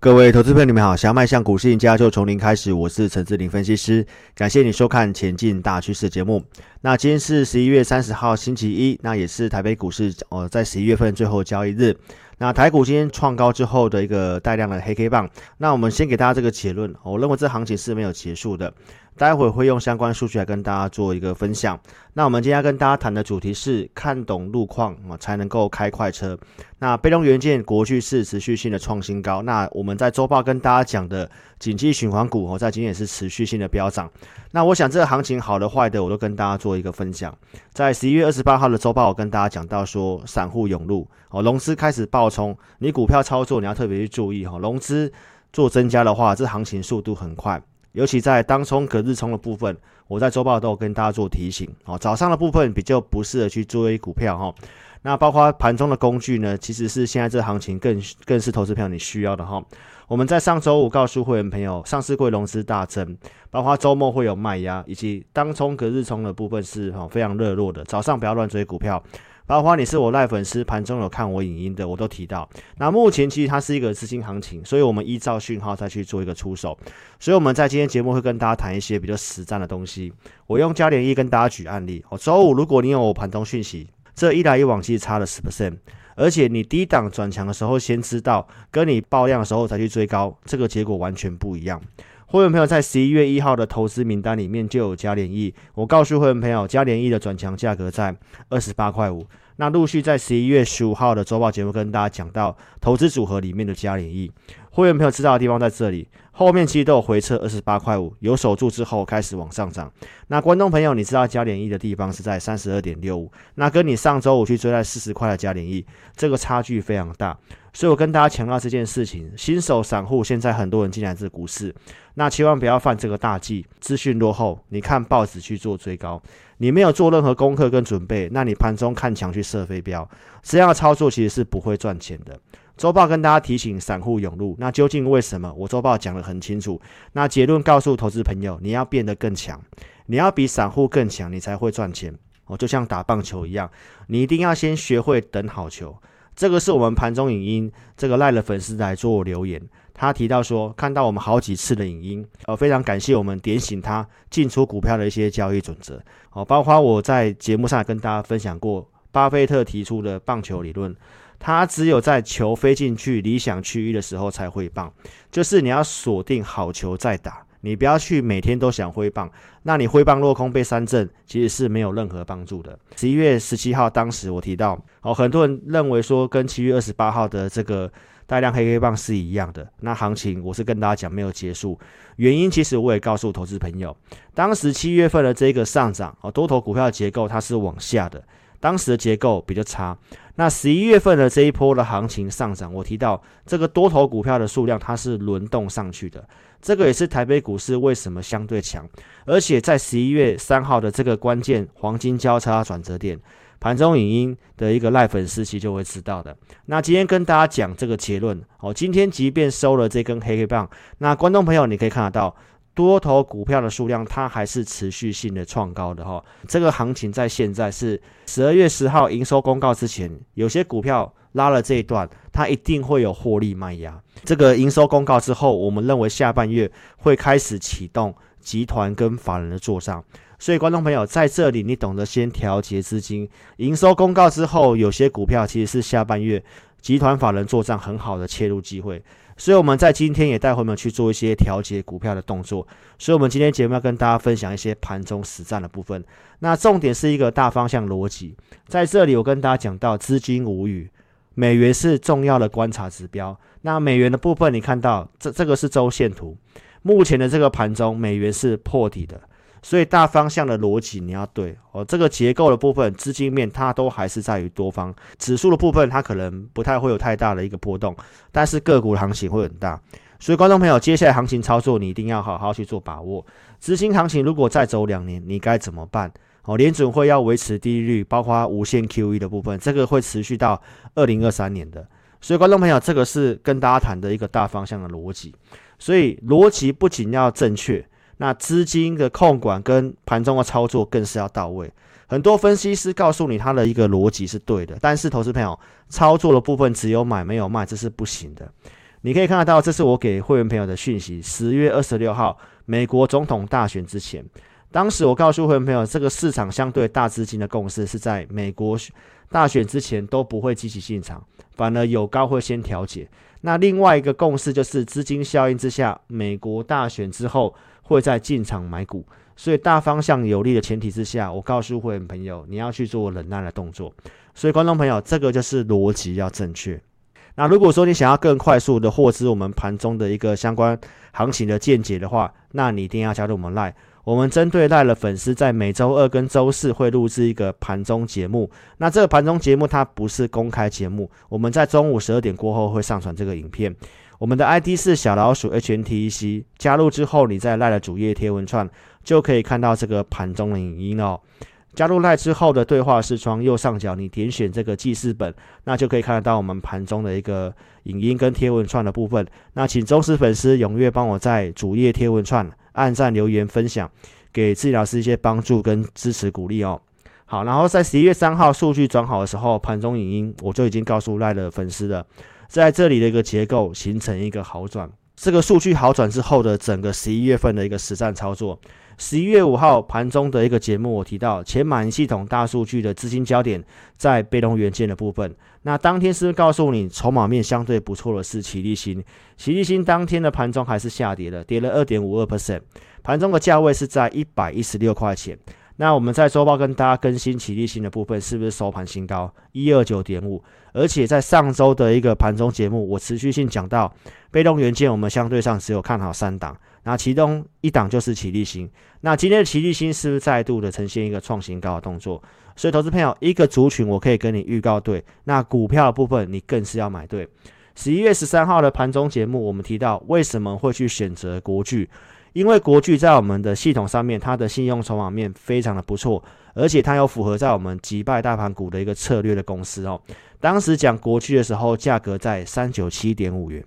[0.00, 0.94] 各位投资朋友，你们好！
[0.94, 2.72] 想要迈向股市赢家，就从零开始。
[2.72, 6.40] 我是陈志林分析师，感谢你收看《前进大趋势》节目。
[6.82, 11.96] 那今天是十一月三十号，星期一，那也是台北股市哦，在十一月份最后交易日。
[12.40, 15.28] 那台股今天创高之后的一个带量的黑 K 棒。
[15.56, 18.72] 那我们先给大家这个结论，我认为这行情是没有结束的。
[19.18, 21.78] 待会会用相关数据来跟大家做一个分享。
[22.14, 26.38] 那我们今天要跟大家谈的主题是看懂路况啊，才能够开快车。
[26.78, 29.42] 那被动元件国巨是持续性的创新高。
[29.42, 31.28] 那我们在周报跟大家讲的
[31.58, 34.08] 景气循环股哦，在今天也是持续性的飙涨。
[34.52, 37.36] 那我想这个行情好的坏的，我都跟大家做一个分享。
[37.72, 42.56] 在十一月二十八号的周报，我跟大家讲到说，散户涌入哦，融资开始暴冲。
[42.78, 45.12] 你股票操作你要特别去注意哈，融资
[45.52, 47.60] 做增加的话，这行情速度很快。
[47.92, 51.98] 尤其在当冲隔日冲的部分，我在周报都有跟大家做提醒哦。
[51.98, 54.54] 早上的部分比较不适合去追股票哈。
[55.02, 59.62] 那包括盘中的工具呢，其实是现在这行情更更是投资票你需要的哈。
[60.06, 63.16] 我们在上周五告诉会员朋友，上市柜融资大增，
[63.50, 67.84] 包括周末会有卖压，以及当冲隔日冲的部分是哈非常热络的。
[67.84, 69.02] 早上不要乱追股票。
[69.48, 72.46] 包括你是我赖粉丝，盘中有看我影音的，我都提到。
[72.76, 76.78] 那目前其实它是一个资金行情，所以我们依照讯号再去做一个出手。
[77.18, 80.12] 所以我们在今天节目会跟大家谈一些比较实战的东西。
[80.46, 82.04] 我用嘉联一跟大家举案例。
[82.10, 85.78] 哦，周五如果你有我盘中讯息，这一来一往其实差了十 percent，
[86.14, 91.80] 而且你低档转强的时候先知道，跟你爆量的时候才去追高，这个结果完全不一样。
[92.30, 98.14] 会员朋友在十一月一号的投资名单里面就有嘉联益，我告诉会员朋友，嘉联益的转强价格在
[98.50, 99.26] 二十八块五。
[99.56, 104.30] 那陆续在十一月十五号的周报节目跟大家讲到投资组合里面的嘉联益，
[104.70, 106.06] 会员朋友知道的地方在这里。
[106.38, 109.92] 后面其实都有回撤二十八块五，有守住之后开始往上涨。
[110.28, 117.36] 那观众朋友，你知道加点益的地方是在三十二点六五，那跟你上周五去追在四十块的加点益，这个差距非常大。
[117.72, 121.74] 所以我跟大家强调这件事情，新手散户现在很多人进来这股市，
[122.14, 126.22] 那千万不要犯这个大忌，资讯落后，你看报纸去做追高，
[126.58, 130.08] 你没有做任何功课跟准备，那你盘中看强去射飞镖，
[130.44, 132.38] 这样的操作其实是不会赚钱的。
[132.78, 135.52] 周报跟大家提醒散户涌入，那究竟为什么？
[135.54, 136.80] 我周报讲得很清楚。
[137.12, 139.60] 那结论告诉投资朋友，你要变得更强，
[140.06, 142.16] 你要比散户更强，你才会赚钱。
[142.46, 143.68] 哦，就像打棒球一样，
[144.06, 145.94] 你一定要先学会等好球。
[146.36, 149.60] 这个是我们盘中影音这个赖的粉丝来做留言，
[149.92, 156.00] 他提到说看到我们好几次的影音，呃，非常感谢我们点醒他进出股票的一些交易准则。
[156.30, 160.94] 哦，包括我在节目上跟大家分享过巴菲特提出的棒球理论。
[161.38, 164.92] 它只有在球飞进去理想区域的时候才挥棒，
[165.30, 169.30] 就是你要锁定好球再打，你不要去每天都想挥棒，
[169.62, 172.78] 那你挥棒落空被三振，其实是没有任何帮助的。
[172.96, 177.90] 十一月十七号，当时我提到，哦，很多人认为说跟七月二十八号的这个
[178.26, 181.78] 大量黑黑棒是一样的，那行情我是跟大家讲没有结束，
[182.16, 183.96] 原因其实我也告诉投资朋友，
[184.34, 188.22] 当时七月份的这个上涨，哦，多头股票结构它是往下的。
[188.60, 189.96] 当时的结构比较差，
[190.38, 196.24] 那十一月份的这一波的行情上涨，我提到这个多头股票的数量它是轮动上去的，
[196.62, 198.88] 这个也是台北股市为什么相对强，
[199.26, 203.18] 而且在十一月三号的这个关键黄金交叉转折点，
[203.58, 206.36] 盘中影音的一个赖粉丝期就会知道的。
[206.66, 212.32] 那今天跟大家讲这个结论，哦，今天即便收了这根黑黑棒，那观众朋友你可以看得到。
[212.78, 216.24] 多头股票的数量，它还是持续性的创高的哈。
[216.46, 224.00] 这个行情在现在是十二月十号营收公告之前，有些股票拉了这一段，它一定会有获利卖压。
[224.22, 230.04] 这个营收公告之后，我们认为下半月会开始启动集团跟法人的做账。
[230.38, 233.28] 所以，观众朋友在这里，你懂得先调节资金。
[233.56, 236.42] 营收公告之后，有些股票其实是下半月
[236.80, 239.02] 集团法人做账很好的切入机会。
[239.36, 242.66] 所以我们在今天也带会们去做一些调节股票的动作。
[242.98, 246.04] 所以，我们今天节目要跟大家分享一些盘中实战的部分。
[246.38, 248.36] 那重点是一个大方向逻辑。
[248.66, 250.88] 在这里，我跟大家讲到资金无语，
[251.34, 253.36] 美元是重要的观察指标。
[253.62, 256.36] 那美元的部分，你看到这这个是周线图，
[256.82, 259.20] 目前的这个盘中，美元是破底的。
[259.62, 267.96] 所以大方向的逻辑你要对哦，这个结构的部分，资金面它都还是在于多方，指数的部分它可能不太会有太大的一个波动，
[268.30, 269.80] 但是个股的行情会很大。
[270.20, 273.24] 所以观众朋友，接下来行情操作你一定要好好去做把握。
[273.58, 276.12] 资金行情如果再走两年，你该怎么办？
[276.44, 280.60] 哦，联准会要维持低利率，包括无限 QE 的部分，这个会持续到
[280.94, 281.86] 二零二三年的。
[282.20, 285.34] 所以观众朋友，这个是跟大家谈的一个大方向的逻辑。
[285.78, 287.86] 所以逻辑不仅要正确。
[288.18, 291.72] 那资金的控管跟盘中的操作更是要到位。
[292.06, 298.50] 很多分析师告诉你他的一个逻辑是对的，但是投资朋友操作的部分只有买没有卖，这是不行的。
[299.02, 301.22] 你可以看得到，这是我给会员朋友的讯息。
[301.22, 304.24] 十月二十六号，美国总统大选之前，
[304.72, 308.76] 当时我告诉会员朋友，这个市场相对大资金的共识是在美国
[309.30, 311.22] 大选之前都不会积极进场，
[311.54, 313.08] 反而有高会先调节。
[313.42, 317.54] 那另外一个共识就是资金效应之下，美国大选之后
[317.88, 319.04] 会在进场买股。
[319.34, 323.92] 所以大方向有利的前提之下，我告诉会员朋友，你要去做忍耐的动作。
[324.34, 326.80] 所以观众朋友，这个就是逻辑要正确。
[327.36, 330.76] 那如果说你想要更快速的获知我们盘中的一个相关
[331.12, 333.72] 行情的见解的话，那你一定要加入我们 LINE。
[334.02, 338.50] 我们针对 LINE 的粉丝，在每周二跟周四会录制一个盘中节目。
[338.78, 343.72] 那这个盘中节目它不是公开节目，我们在中午十二点过后会上传这个影片。
[344.18, 348.68] 我们的 ID 是小老鼠 HNTEC，加入之后你在 LINE 的主页贴文串
[349.04, 351.20] 就可以看到这个盘中的影音哦。
[351.74, 355.32] 加入 LINE 之后的对话视窗右上角，你点选这个记事本，
[355.64, 357.54] 那就可以看得到我们盘中的一个
[357.84, 359.24] 影音跟贴文串的部分。
[359.52, 363.88] 那请忠实粉丝踊跃帮我在主页贴文串按赞、留言、分享，
[364.32, 366.80] 给治理老师一些帮助跟支持鼓励哦。
[367.26, 372.04] 好，然后在十一月三号数据转好的时候，盘中影音我就已经告诉 LINE 的粉丝了，
[372.48, 374.90] 在这里的一个结构形成一个好转。
[375.14, 378.58] 这个数据好转之后的整个十一月份的一个实战操作。
[378.96, 383.62] 十一月五号盘中的一个节目，我提到前满系统大数据的资金焦点
[383.96, 385.32] 在被动元件的部分。
[385.62, 389.04] 那当天是不是告诉你筹码面相对不错的是奇力新？
[389.36, 392.60] 奇力新当天的盘中还是下跌的，跌了二点五二 percent，
[393.02, 395.36] 盘中的价位是在一百一十六块钱。
[395.80, 400.42] 那我们在周报跟大家更新奇力新的部分，是不是收盘新高一二九点五？
[400.72, 403.92] 而且在上周的一个盘中节目，我持续性讲到
[404.32, 406.56] 被动元件，我们相对上只有看好三档。
[406.82, 408.68] 那其中一档就是奇力新，
[409.02, 412.20] 那今天的奇力新是不是再度的呈现一个创新高的动作？
[412.56, 417.28] 所以投资朋友，一个族群我可以跟你预告对，那股票部分你更是要买对。
[417.76, 421.88] 十一月十三号的盘中节目，我们提到为什么会去选择国巨，
[422.32, 426.22] 因为国巨在我们的系统上面，它的信用筹码面非常的不错，
[426.54, 430.00] 而且它有符合在我们击败大盘股的一个策略的公司哦。
[430.40, 433.64] 当时讲国巨的时候，价格在三九七点五元。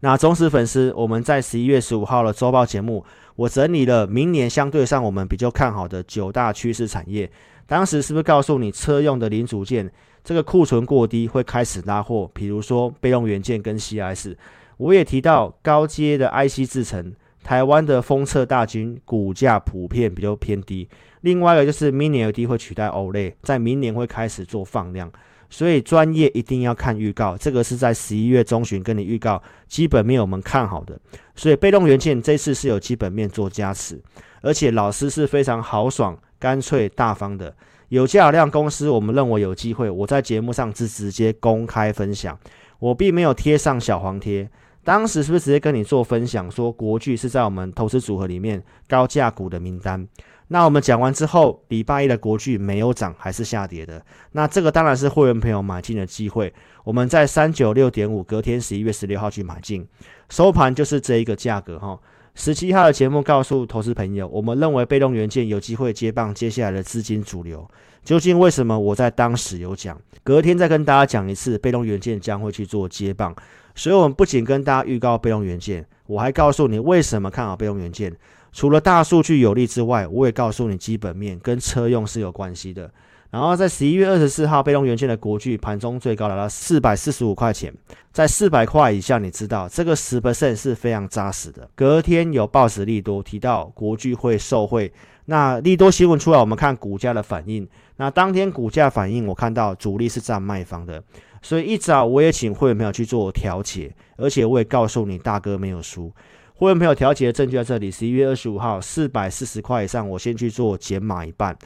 [0.00, 3.04] 那忠实粉丝，我们在十一月十五号的周报节目，
[3.34, 7.30] 我整理了明年相对上我们比较看好的九大趋势产业。
[7.66, 9.90] 当时是不是告诉你车用的零组件
[10.22, 12.30] 这个库存过低会开始拉货？
[12.34, 14.36] 比如说备用元件跟 CS，
[14.76, 17.14] 我也提到高阶的 IC 制程，
[17.46, 20.88] 台湾的封测大军股价普遍比较偏低。
[21.20, 25.08] 另外一个就是 Mini LED 会取代 OLED，在明年会开始做放量。
[25.48, 30.98] 所以专业一定要看预告，这个是在十一月中旬跟你预告基本面我们看好的，
[31.36, 34.02] 所以被动元件这次是有基本面做加持，
[34.40, 37.54] 而且老师是非常豪爽、干脆、大方的。
[37.90, 42.36] 有价量公司，我们认为有机会，我在节目上是直接公开分享，
[42.80, 44.50] 我并没有贴上小黄贴。
[44.86, 50.06] 当时是不是直接跟你做分享，说国巨是在我们投资组合里面高价股的名单？
[50.46, 54.00] 那我们讲完之后，礼拜一的国巨没有涨，还是下跌的。
[54.30, 56.54] 那这个当然是会员朋友买进的机会。
[56.84, 59.84] 我们在三九六点五，隔天十一月十六号去买进，
[60.30, 61.98] 收盘就是这一个价格哈。
[62.36, 67.68] 十七号的节目告诉投资朋友，我们认为被动元件有机会接棒接下来的资金主流。
[68.06, 68.78] 究竟为什么？
[68.78, 73.34] 我在当时有讲，隔天再跟大家讲一次，被动元件将会去做接棒。
[73.74, 78.14] 所以，我们不仅跟大家预告被动元件，我还告诉你为什么看好被动元件。
[78.52, 82.88] 除了大数据有利之外，我也告诉你基本面跟车用是有关系的。
[83.28, 87.74] 然后在十一月二十四号，被动元件的国巨盘中最高来到四百四十五块钱，
[88.12, 91.68] 在四百块以下，你知道这个十 percent 是非常扎实的。
[91.74, 94.90] 隔天有报纸利多提到国巨会受惠，
[95.26, 97.68] 那利多新闻出来，我们看股价的反应。
[97.96, 101.02] 那当天股价反应，我看到主力是站卖方的，
[101.42, 106.12] 所以一早我也请会员朋友去做调解，而且我也告诉你大哥没有输。
[106.54, 111.56] 会员朋友调解的证据在这里，十一月二十五号四百四十块以上，我先去做减码一半。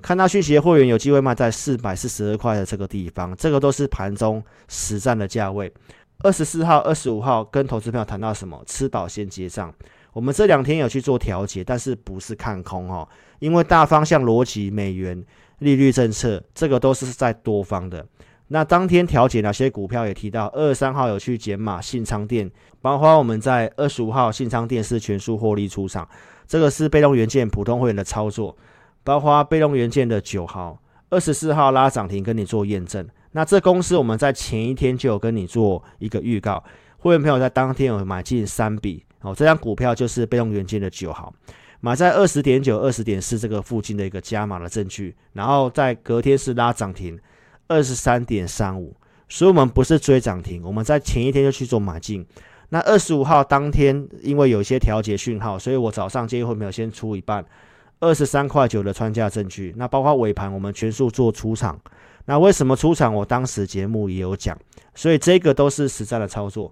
[0.00, 5.72] 看到讯息的会员有机会卖在四百四十二块的这个地方，这个都是盘中实战的价位。
[6.24, 8.60] 二十四号、二十五号跟投资朋友谈到什么？
[8.66, 9.72] 吃饱先结账。
[10.12, 15.24] 我们这两天有去做调节，但是不是看空哦，因为大方向逻辑、美元
[15.58, 18.06] 利率政策，这个都是在多方的。
[18.48, 22.50] 那当天调节哪些股票也提到，二十三号有去减码信昌电，
[22.82, 26.06] 包括我们在二十五号信昌电是全数获利出场，
[26.46, 28.54] 这个是被动元件普通会员的操作，
[29.02, 30.78] 包括被动元件的九号，
[31.08, 33.08] 二十四号拉涨停跟你做验证。
[33.30, 36.62] 那这公司我们在前一天就有跟你做一个预告，
[36.98, 41.32] 会员朋友在当天有买进三笔哦，这张股票就是被动元件的九号，
[41.80, 47.18] 买在二十点九、二十点四这个附近的一个加码的证据，然后在隔天是拉涨停。
[47.68, 48.94] 二十三点三五，
[49.30, 52.26] 所以我们不是追涨停，我们在前一天就去做买进。
[52.68, 57.42] 那二十五号当天，因为有一些调节讯号，所以我早上建议会没有先出一半
[58.00, 59.72] 二十三块九的穿价证据。
[59.78, 61.80] 那包括尾盘，我们全数做出场。
[62.26, 63.14] 那为什么出场？
[63.14, 64.58] 我当时节目也有讲，
[64.94, 66.70] 所以这个都是实战的操作。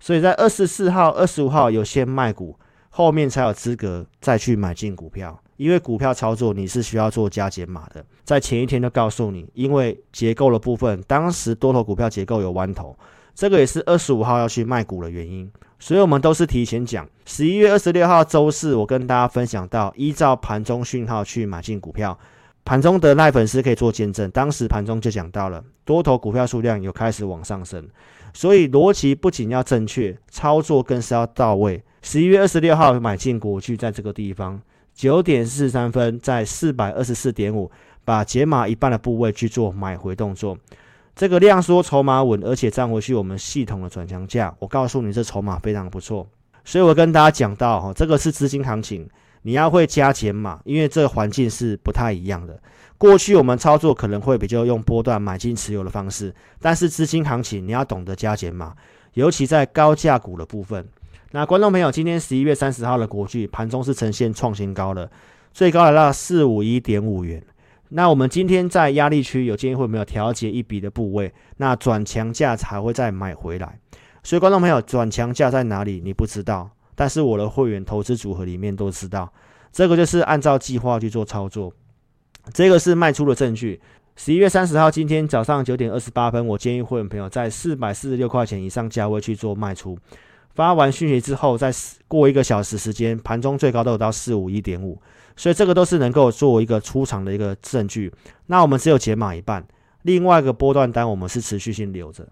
[0.00, 5.40] 所以在二十四号、二十五号有先卖股，后面才有资格再去买进股票。
[5.56, 12.98] 因为股票操作你是需要做加减码的，在前一天就告诉你，因为结构的部分，当时多头股票结构有弯头，
[13.34, 15.52] 这个也是二十五号要去卖股的原因。
[15.78, 22.18] 所以我们都是提前讲，十一月二十六号周四，我跟大家分享到，依照盘中讯号去买进股票。
[22.64, 27.88] 盘中的赖粉丝可以做见证，当时盘中就讲到了多头股票数量有开始往上升，
[28.32, 31.82] 所以逻辑不仅要正确，操作更是要到位。
[32.02, 34.60] 十一月二十六号买进国巨，在这个地方。
[34.92, 37.70] 九点四十三分，在四百二十四点五，
[38.04, 40.58] 把解码一半的部位去做买回动作。
[41.16, 44.54] 这个量缩筹码稳，而且站回去我们系统的转强价。
[44.58, 46.26] 我告诉你，这筹码非常不错。
[46.64, 49.08] 所以我跟大家讲到，哈，这个是资金行情，
[49.42, 52.60] 你要会加减码，因为这个环境是不太一样的。
[52.98, 58.74] 过去我们操作可能会比较用波段买进持有的方式，但是资金行情你要懂得加减码，
[59.14, 60.86] 尤其在高价股的部分。
[61.32, 65.10] 那观众朋友，今天十一月三十号的国巨盘中是呈现创新高的，
[65.52, 67.42] 最高来到四五一点五元。
[67.90, 73.78] 那我们今天在压力区有建议会没有调节一笔的部位，那转强价才会再买回来。
[74.22, 76.02] 所以观众朋友，转强价在哪里？
[76.04, 79.32] 你不知道，但是我的会员投资组合里面都知道。
[79.72, 81.72] 这个就是按照计划去做操作，
[82.52, 83.80] 这个是卖出的证据。
[84.16, 89.98] 十一月三十号今天早上九点二十八分，我建议会员朋友在四百四十六块钱以上价位去做卖出。
[90.54, 91.72] 发完讯息之后，再
[92.06, 95.00] 过一个小时时间，盘中最高都有到四五一点五，
[95.36, 98.12] 所以这个都是能够做一个出场的一个证据。
[98.48, 99.66] 那我们只有解码一半，
[100.02, 102.28] 另外一个波段单我们是持续性留着。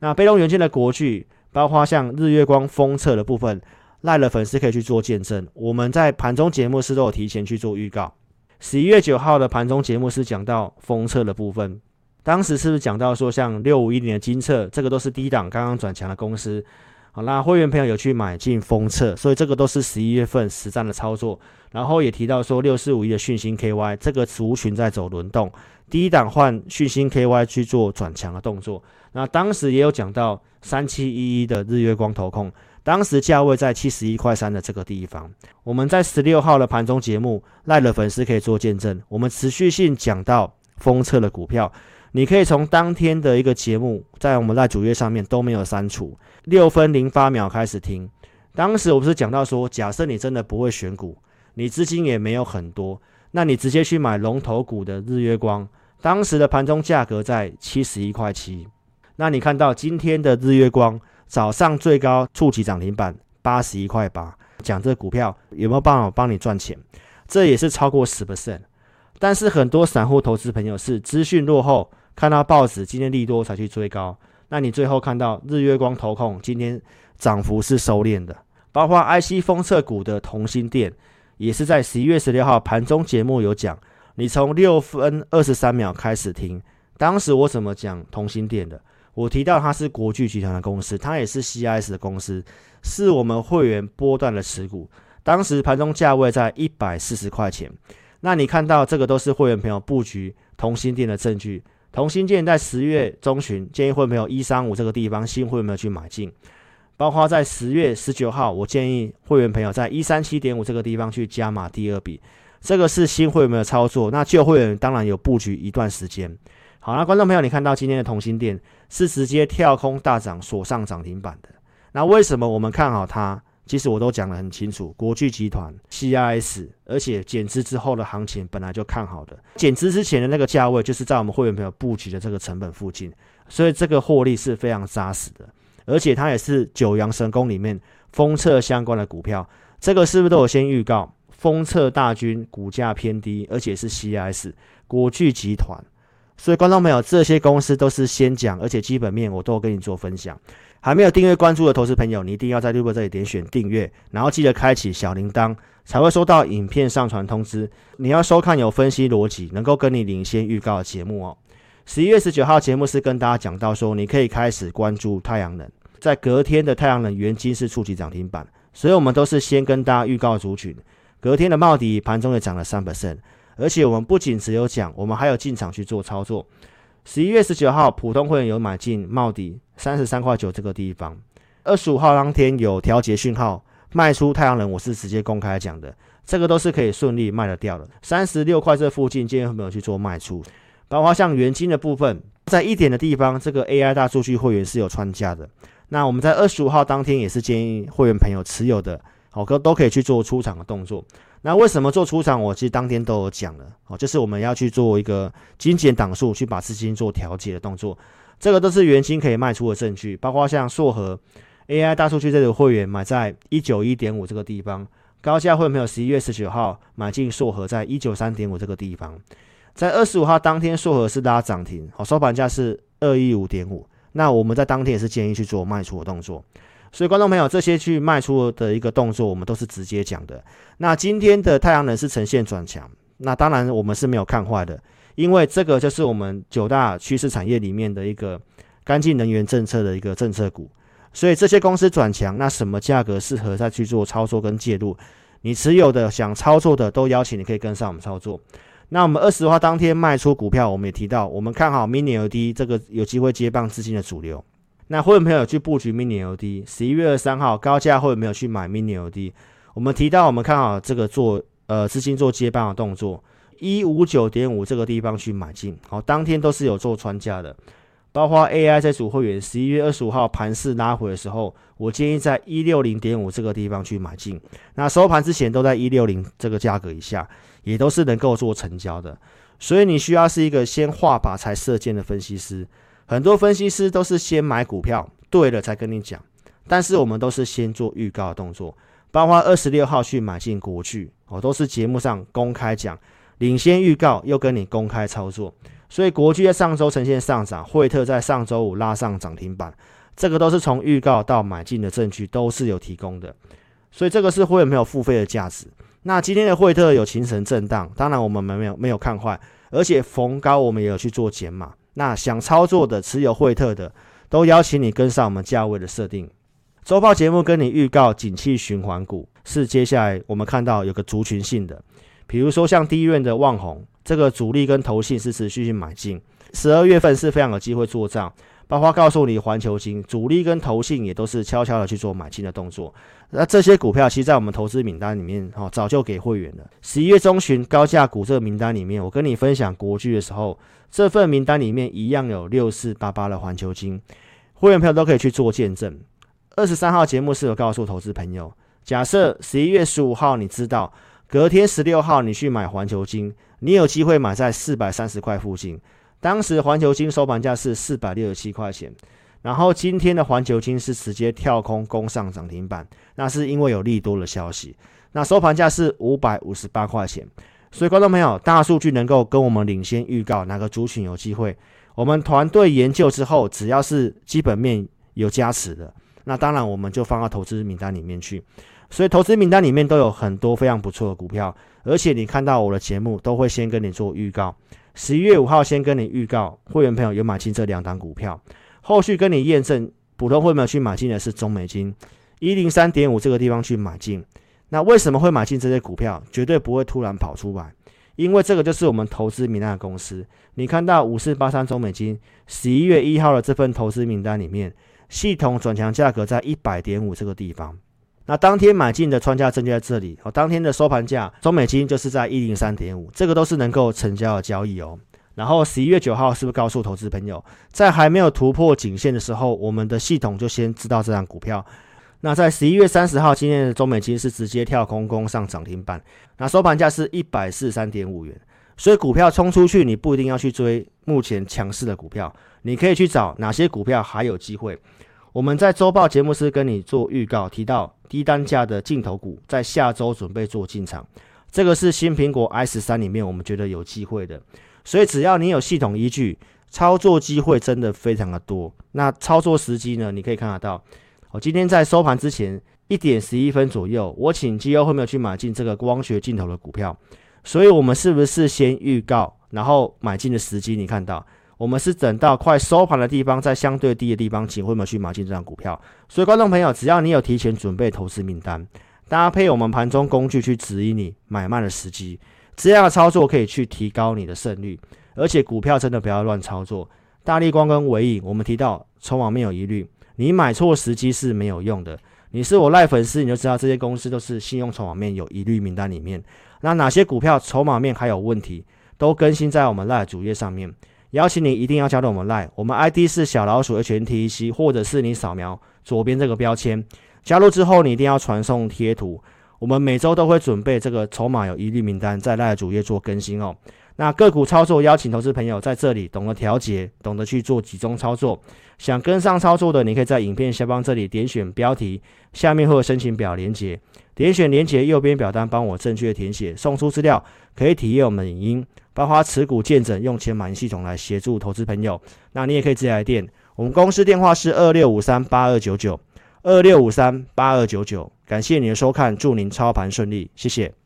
[0.00, 3.58] 那被动元件的国巨，包括像日月光封测的部分，
[4.02, 5.46] 赖的粉丝可以去做见证。
[5.54, 8.12] 我们在盘中节目是都有提前去做预告。
[8.58, 11.80] 十一月九号的盘中节目是讲到封测的部分，
[12.22, 16.64] 当时是不是讲到说像六五一零的金测，这个都是低档刚刚转强的公司。
[17.12, 21.40] 好，那会员朋友有去买进封测，所以这个都是十一月份实战的操作。
[21.72, 25.50] 然后也提到说六四五一的讯星 KY 这个族群在走轮动，
[25.88, 28.82] 第一档换讯星 KY 去做转强的动作。
[29.12, 32.52] 那当时也有讲到三七一一的日月光投控，
[32.90, 35.30] 当时价位在七十一块三的这个地方。
[35.62, 41.72] 我们在十六号的盘中节目，赖的粉丝可以做见证，我们持续性讲到封测的股票。
[42.10, 48.10] 你可以从当天的一个节目，在我们在主页上面都没有删除，六分零八秒开始听。
[48.56, 51.16] 当时我不是讲到说，假设你真的不会选股，
[51.54, 55.68] 你资金也没有很多，那你直接去买龙头股的日月光，
[56.02, 58.66] 当时的盘中价格在七十一块七。
[59.14, 66.76] 那你看到今天的日月光早上最高触及涨停板八十一块八，讲这股票有没有办法帮你赚钱？
[67.28, 68.58] 这也是超过十 percent。
[69.20, 71.88] 但是很多散户投资朋友是资讯落后。
[72.16, 74.14] 看到报纸今天利多才去追高，
[74.48, 76.78] 那你最后看到日月光投控今天
[77.16, 78.36] 涨幅是收敛的，
[78.72, 80.92] 包括 IC 封测股的同心电
[81.38, 83.78] 也是在十一月十六号盘中节目有讲，
[84.16, 86.60] 你从六分二十三秒开始听，
[86.98, 88.78] 当时我怎么讲同心电的？
[89.14, 92.44] 我提到它是国巨集团的公司，它也是 CIS 的公司，
[92.82, 94.88] 是我们会员波段的持股，
[95.22, 97.70] 当时盘中价位在一百四十块钱，
[98.20, 101.62] 那你看到这个都是会员朋友布局同心电的证据。
[101.92, 106.32] 同欣电在十月中旬建议会没有一三五这个地方新会没有去买进，
[106.96, 112.20] 包括在十月十九号，我建议会员朋友在一三七点五这个地方去加码第二笔，
[112.60, 116.32] 这个是新会没有操作，那旧会员当然有布局一段时间。
[116.82, 118.58] 好，那观众朋友，你看到今天的同心电
[118.88, 121.50] 是直接跳空大涨锁上涨停板的，
[121.92, 123.40] 那为什么我们看好它？
[123.66, 133.12] 其实我都讲得很清楚，国巨集团 CIS，而且减资之后的行情本来就看好的，减资之前的那个价位就是在我们会员朋友布局的这个成本附近，
[133.46, 135.46] 所以这个获利是非常扎实的，
[135.84, 137.78] 而且它也是九阳神功里面
[138.10, 139.46] 封测相关的股票，
[139.78, 141.14] 这个是不是都有先预告？
[141.28, 144.52] 封测大军股价偏低，而且是 CIS
[144.86, 145.78] 国巨集团，
[146.42, 150.34] 所以观众朋友这些公司都是先讲，而且基本面我都跟你做分享。
[150.80, 155.54] 还没有订阅关注的投资朋友，你一定要在录播这里点选订阅，然后记得开启小铃铛，
[155.84, 157.70] 才会收到影片上传通知。
[157.98, 161.36] 你要收看有分析逻辑、能够跟你领先预告的节目哦。
[161.84, 170.74] 十一月十九号节目是跟大家讲到说，你可以开始关注太阳能，在隔天的太阳能原晶是触及涨停板，所以我们都是先跟大家预告族群。
[171.20, 173.18] 隔天的茂迪盘中也涨了三%，
[173.60, 176.44] 而且我们不仅只有讲，我们还有进场去做操作。
[177.04, 181.16] 十一月十九号，普通会员有买进茂迪三十三块九这个地方。
[181.62, 183.62] 二十五号当天有调节讯号
[183.92, 187.88] 卖出太阳能，我是直接公开讲的，这个都是可以顺利卖得掉的。
[188.02, 190.42] 三十六块这附近，建议会没有去做卖出。
[190.88, 195.48] 包括像元金的部分，在一点的地方，这个 AI 大数据会员是有穿价的。
[195.88, 201.04] 那我们在二十五号当天也是建议会员朋友持有的，好，哥都可以去做出场的动作。
[201.42, 202.42] 那为什么做出场？
[202.42, 207.96] 我其实当天都有讲了，哦，就是我们要去做一个精简档数，去把资金做调节的动作，
[208.38, 210.16] 这个都是元晶可以卖出的证据。
[210.16, 211.18] 包括像硕和
[211.68, 214.86] AI 大数据这个会员买在一九一点五这个地方，
[215.22, 219.18] 高价会没有十一月十九号买进硕和在一九三点五这个地方，
[219.72, 226.44] 在二十五号当天硕和是拉涨停，好，收盘价是二一五点五，那我们在当天也是建议去做卖出的动作。
[226.92, 230.42] 所以，观众朋友，这些去卖出的一个动作，我们都是直接讲的。
[230.78, 234.82] 那今天的太阳能是呈现转强，那当然我们是没有看坏的，
[235.14, 238.40] 因为这个就是我们九大趋势产业里面的一个
[238.82, 240.68] 干净能源政策的一个政策股。
[241.12, 244.96] 所以这些公司转强，那什么价格适合再去做操作跟介入？
[245.42, 248.40] 你持有的想操作的，都邀请你可以跟上我们操作。
[248.90, 254.44] 那我们二十号当天卖出股票，我们也提到，我们看好 Mini LED 这个有机会接棒资金的主流。
[254.92, 259.32] 那会员朋友去布局 Mini LD，十一月二三号高价会员没有去买 Mini LD，
[259.72, 263.22] 我们提到我们看好这个做呃资金做接棒的动作，
[263.60, 267.54] 一五九点五这个地方去买进，好，当天都是有做穿价的，
[268.10, 274.40] 包括 AI 这组会员十一月二十五号盘势拉回的时候，我建议在一六零点五这个地方去买进，
[274.74, 277.28] 那收盘之前都在一六零这个价格以下，
[277.62, 279.16] 也都是能够做成交的，
[279.60, 282.66] 所以你需要是一个先画靶才射箭的分析师。
[283.10, 286.22] 很多分析师都是先买股票，对了才跟你讲，
[286.68, 288.72] 但是我们都是先做预告的动作，
[289.10, 292.96] 包括二十六号去买进国巨，哦都是节目上公开讲，
[293.38, 295.52] 领先预告又跟你公开操作，
[295.88, 299.74] 所以国巨在上周呈现上涨，惠特在上周五拉上涨停板，
[300.14, 303.34] 这个都是从预告到买进的证据都是有提供的，
[303.90, 305.66] 所以这个是会没有付费的价值。
[306.04, 309.40] 那今天的惠特有形成震荡，当然我们没有没有看坏，
[309.72, 311.74] 而且逢高我们也有去做减码。
[312.00, 313.92] 那想操作的、持有惠特的，
[314.30, 316.26] 都邀请你跟上我们价位的设定。
[316.82, 321.78] 周报节目跟你预告，景气循环股是接下来我们看到有个族群性的，
[322.26, 326.18] 比如说像第一院的旺宏，这个主力跟投信是持续性买进，
[326.54, 328.32] 十二月份是非常有机会做账。
[328.70, 332.94] 包括告诉你，环球金主力跟投信也都是悄悄的去做买进的动作。
[333.30, 336.64] 那这些股票，其实在我们投资名单里面，哈，早就给会员了。
[336.80, 340.56] 十一月中旬高价股这个名单里面，我跟你分享国巨的时候，
[340.88, 344.00] 这份名单里面一样有六四八八的环球金，
[344.54, 345.98] 会员朋友都可以去做见证。
[346.54, 348.52] 二十三号节目是有告诉投资朋友，
[348.84, 350.92] 假设十一月十五号你知道，
[351.26, 355.80] 隔天十六号你去买环球金，你有机会买在四百三十块附近。
[356.20, 358.92] 当时环球金收盘价是四百六十七块钱，
[359.42, 364.76] 然后今天的环球金是直接跳空攻上涨停板，那是因为有利多的消息。
[365.12, 367.26] 那收盘价是五百五十八块钱，
[367.72, 371.56] 所以观众朋友，大数据能够跟我们领先预告哪个族群有机会，
[371.94, 375.92] 我们团队研究之后，只要是基本面有加持的，
[376.24, 378.44] 那当然我们就放到投资名单里面去。
[378.90, 381.54] 所以投资名单里面都有很多非常不错的股票，
[381.84, 384.54] 而且你看到我的节目都会先跟你做预告。
[384.94, 388.40] 十一月五号，先跟你预告，会员朋友有买进这两档股票，
[388.80, 391.94] 后续跟你验证，普通会员去买进的是中美金
[392.38, 394.24] 一零三点五这个地方去买进。
[394.70, 396.22] 那为什么会买进这些股票？
[396.30, 397.72] 绝对不会突然跑出来，
[398.16, 400.24] 因为这个就是我们投资名单的公司。
[400.54, 404.72] 你看到五四八三中美金十一月一号的这份投资名单里面，
[405.08, 407.76] 系统转强价格在一百点五这个地方。
[408.26, 414.98] 那当天买进的穿价证据在这里哦，当天的收盘价中美金就是在一零三点五，这个都是能够成交的交易哦。
[415.34, 421.64] 然后十一月九号是不是告诉投资朋友，在还没有突破颈线的时候，我们的系统就先知道这张股票。
[422.20, 426.00] 那在十一月三十号，今天的中美金是直接跳空攻上涨停板，
[426.36, 428.38] 那收盘价是一百四十三点五元。
[428.76, 434.78] 所以股票冲出去，你不一定要去追目前强势的股票，你可以去找哪些股票还有机会。
[435.32, 441.06] 我们在周报节目是跟你做预告，提到低单价的镜头股在下周准备做进场，
[441.52, 444.42] 这个是新苹果 i 十三里面我们觉得有机会的，
[444.84, 446.36] 所以只要你有系统依据，
[446.68, 448.72] 操作机会真的非常的多。
[448.92, 450.10] 那操作时机呢？
[450.10, 450.82] 你可以看得到，
[451.30, 456.96] 我今天在收盘之前一点十一分左右，我请基优会没有去买进这个光学镜头的股票，
[457.44, 460.74] 所以我们是不是先预告，然后买进的时机？
[460.74, 461.24] 你看到？
[461.60, 465.78] 我们是等到快收盘的地方，在相对低的地方，请会员去买进这张股票。
[466.08, 468.66] 所以，观众朋友，只要你有提前准备投资名单，
[469.10, 472.18] 搭配我们盘中工具去指引你买卖的时机，
[472.56, 474.80] 这样的操作可以去提高你的胜率。
[475.14, 476.88] 而且，股票真的不要乱操作，
[477.24, 481.98] 大立光跟纬颖，我们提到筹码面有疑虑，你买错时机是没有用的。
[482.30, 486.24] 你是我赖粉丝，你就知道这些公司都是信用筹码面有疑虑名单里面。
[486.62, 488.64] 那哪些股票筹码面还有问题，
[488.96, 490.74] 都更新在我们赖主页上面。
[491.10, 496.84] 邀请你一定要加入我们赖，我们 ID 是小老鼠 HNTEC，或者是你扫描左边这个标签。
[497.22, 499.20] 加入之后，你一定要传送贴图。
[499.58, 503.54] 我们每周都会准备这个筹码有疑虑名单，在赖主页做更新哦。
[504.00, 508.40] 那个股操作，邀请投资朋友在这里懂得调节，懂得去做集中操作。
[508.78, 512.00] 想跟上操作的，你可以在影片下方这里点选标题，
[512.32, 513.78] 下面会有申请表连接，
[514.14, 517.22] 点选连接右边表单，帮我正确填写，送出资料，
[517.54, 522.00] 可以体验我们影音，包括持股见证，用钱买系统来协助投资朋友。
[522.32, 526.00] 那你也可以直接来电，我们公司电话是二六五三八二九九
[526.42, 528.10] 二六五三八二九九。
[528.24, 530.79] 感谢您的收看，祝您操盘顺利，谢谢。